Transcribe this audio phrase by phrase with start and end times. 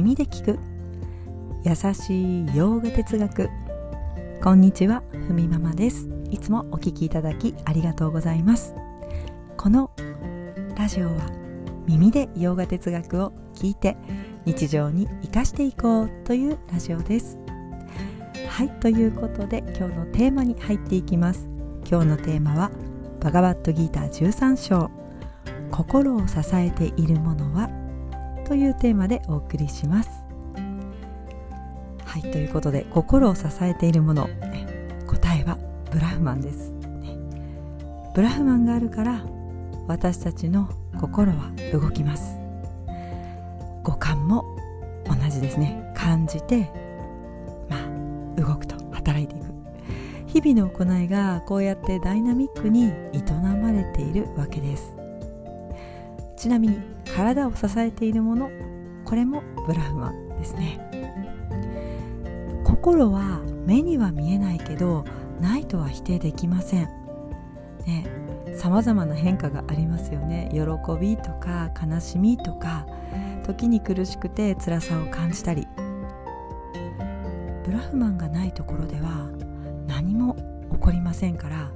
[0.00, 0.58] 耳で聞く。
[1.62, 3.50] 優しい洋画哲学。
[4.42, 6.08] こんにちはふみママです。
[6.30, 8.74] いつもお聞きいただきありがとうございます。
[9.58, 9.90] この
[10.74, 11.30] ラジオは
[11.86, 13.98] 耳で洋画哲学を聞いて
[14.46, 17.38] 日常に生かしていこうというラジオです。
[18.48, 21.46] はいということで今日のテーマに入っていきます。
[21.86, 22.70] 今日のテーマは
[23.20, 24.90] バガバットギーター13章。
[25.70, 27.70] 心を支えているものは
[28.50, 30.10] というテーマでお送りします。
[32.04, 34.28] はいということで心を支えているもの
[35.06, 35.56] 答えは
[35.92, 36.74] ブラフマンです、
[38.12, 39.24] ブラフマンがあるから
[39.86, 40.68] 私たちの
[41.00, 42.40] 心は動きます。
[43.84, 44.44] 五感も
[45.06, 45.92] 同じですね。
[45.94, 46.72] 感じて
[47.68, 49.44] まあ動くと働いていく。
[50.26, 53.22] 日々の行いがこうやってダイナミックに営
[53.62, 54.99] まれているわけです。
[56.40, 56.80] ちなみに
[57.14, 58.50] 体を支えているもの
[59.04, 60.80] これもブラフマンですね。
[62.64, 65.04] 心は目には見えないけど
[65.38, 66.84] ないとは否定できません。
[67.86, 68.06] ね
[68.56, 70.48] 様々な変化がありますよね。
[70.54, 70.60] 喜
[70.98, 72.86] びとか悲しみとか
[73.44, 75.68] 時に苦しくて辛さを感じたり。
[77.66, 79.28] ブラフマンがないところでは
[79.86, 80.36] 何も
[80.72, 81.70] 起こりませんから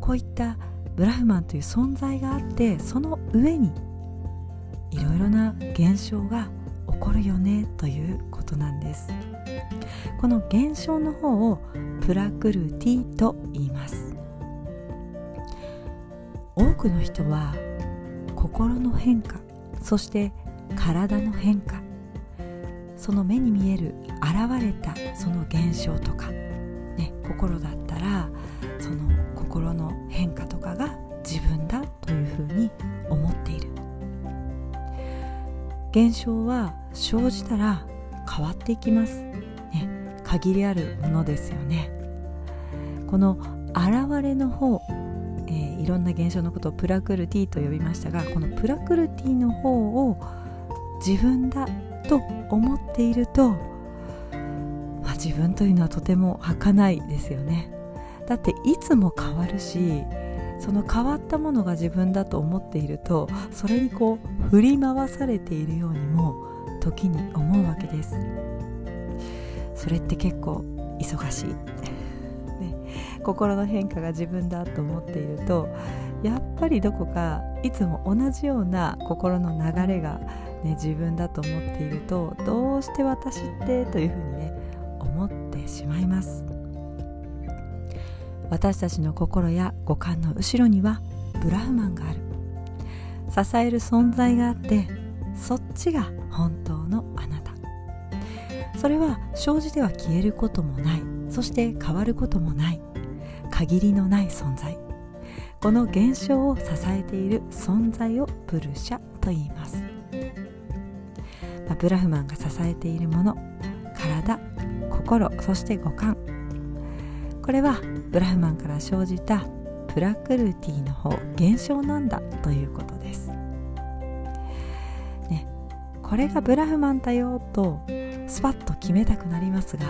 [0.00, 0.56] こういった
[0.94, 3.72] ブラフマンという存在があってその上に
[4.90, 6.48] いろいろな現象が
[6.90, 9.08] 起こるよねということなんです。
[10.20, 11.58] この現象の方を
[12.04, 14.14] プラクルティと言います。
[16.56, 17.54] 多くの人は
[18.34, 19.36] 心の変化
[19.80, 20.32] そして
[20.76, 21.80] 体の変化
[22.96, 28.28] その目に見える現れたその現象とか、ね、心だったら
[35.98, 37.84] 現象は生じたら
[38.32, 41.90] 変わっていきます、ね、限りあるものですよね。
[43.08, 43.36] この
[43.70, 44.80] 現れの方、
[45.48, 50.16] えー、いろんな現象のことをプラクルティと呼びましたがこのプラクルティの方を
[51.04, 51.66] 自分だ
[52.08, 52.18] と
[52.48, 57.72] 思っていると、まあ、自分というのはとても儚いですよね。
[58.28, 60.04] だっていつも変わるし
[60.58, 66.48] その変わったものが自分だと思っているとそれにこう振り回されているようにも
[66.80, 68.14] 時に思うわけです。
[69.74, 70.64] それって結構
[71.00, 71.46] 忙しい、
[72.60, 72.74] ね、
[73.22, 75.68] 心の変化が自分だと思っていると
[76.22, 80.18] やっぱりどこかいつも同じような心の流れが、
[80.64, 84.52] ね、自分だと思っているとどうして私ってというふうにね
[84.98, 86.57] 思ってしまいます。
[88.50, 91.00] 私たちの心や五感の後ろには
[91.42, 92.20] ブラフマンがある。
[93.30, 94.88] 支える存在があって
[95.34, 97.52] そっちが本当のあなた。
[98.78, 101.02] それは生じては消えることもない。
[101.28, 102.80] そして変わることもない。
[103.50, 104.78] 限りのない存在。
[105.60, 109.82] この現象を支えている存在をプルシャと言います、
[111.66, 113.36] まあ、ブラフマンが支えているもの。
[113.96, 114.38] 体
[114.88, 116.16] 心そして五感。
[117.48, 119.46] これはブラフマンから生じた
[119.94, 123.28] プラクルティの方現象なんだということです、
[125.30, 125.46] ね、
[126.02, 127.80] これがブラフマンだよと
[128.26, 129.86] スパッと決めたくなりますが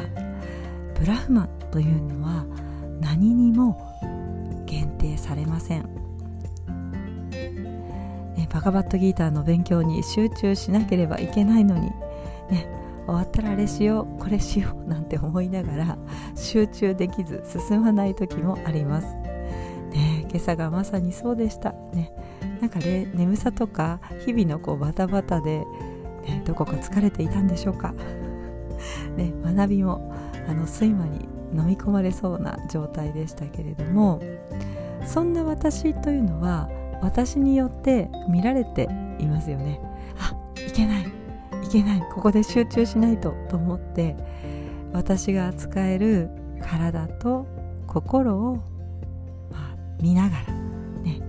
[1.01, 2.47] ブラフマンというのは
[3.01, 3.77] 何にも
[4.65, 5.83] 限定されません、
[8.37, 11.91] ね、バカバットギーターの勉強に集中しなければいけないのに
[12.53, 12.78] ね
[13.09, 15.99] 終わったらあれしようこれしようなんて思いながら
[16.37, 19.07] 集中できず進まない時もあります。
[19.91, 21.73] ね今朝がまさにそうでした。
[21.95, 22.13] ね
[22.61, 25.65] なんかね眠さとか日々のこうバタバタで、
[26.27, 27.95] ね、どこか疲れていたんでしょうか。
[29.17, 30.15] ね学びも
[30.47, 34.21] あの睡魔に飲み込まれそうな状態でしたけれども
[35.07, 36.69] そんな私というのは
[37.01, 38.87] 私によって見られて
[39.19, 39.81] いますよね。
[40.19, 41.18] あいけない
[41.69, 42.01] いけない。
[42.11, 44.17] ここで集中しないとと思って
[44.93, 46.31] 私が扱える
[46.63, 47.47] 体と
[47.87, 48.57] 心を、
[49.51, 50.53] まあ、見ながら、
[51.03, 51.21] ね、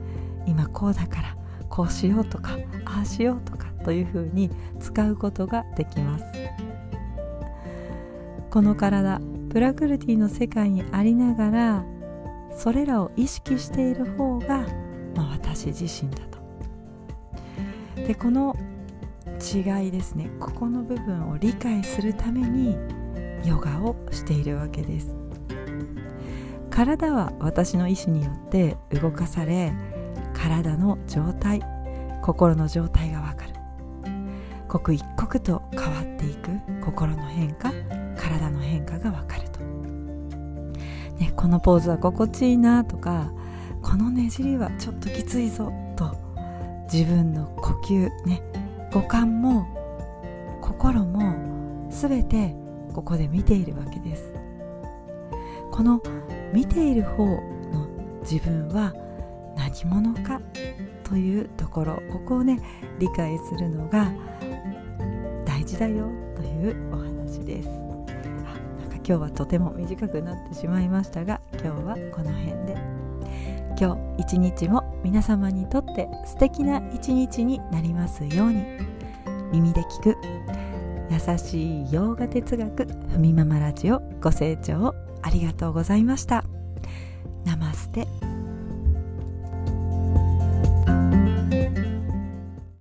[0.48, 1.36] 今こうだから
[1.68, 4.50] こうしようとかああしようとかというふうに
[4.80, 6.26] 使うことができます。
[8.50, 9.20] この体
[9.50, 11.86] プラクルティの世界にありながら
[12.56, 14.66] それらを意識している方が、
[15.16, 16.40] まあ、私自身だと。
[18.08, 18.56] でこの
[19.40, 20.30] 違いですね。
[20.40, 22.78] ここの部分を理解するために
[23.46, 25.16] ヨガをしているわけです。
[26.70, 29.74] 体は私の意思によって動かされ
[30.34, 31.62] 体の状態
[32.22, 33.60] 心の状態がわかる。
[34.70, 36.52] 刻一刻と変わっていく
[36.86, 37.72] 心の変化
[38.16, 39.60] 体の変化がわかると、
[41.18, 43.32] ね、このポーズは心地いいなとか
[43.82, 46.16] このねじりはちょっときついぞと
[46.92, 48.44] 自分の呼吸ね
[48.92, 49.68] 五感も
[50.62, 51.36] 心も
[51.90, 52.56] 全て
[52.94, 54.34] ここで見ているわけです。
[55.72, 56.02] この
[56.54, 57.88] 見ている方の
[58.22, 58.94] 自分は
[59.56, 60.42] 何者か
[61.04, 62.60] というところここをね
[62.98, 64.12] 理解するのが
[65.46, 67.70] 大事だよというお話です。
[67.70, 67.72] あ
[68.82, 72.99] なんか今日はとても短くなってしまいましたが今日はこの辺で。
[73.78, 78.64] 今日一日も皆様にとって素敵な一日になりますように。
[79.52, 80.18] 耳で聞く
[81.10, 86.44] 優しい洋画哲学ふみままラジオご清聴ありがとうございました。
[87.46, 88.08] ナマステ。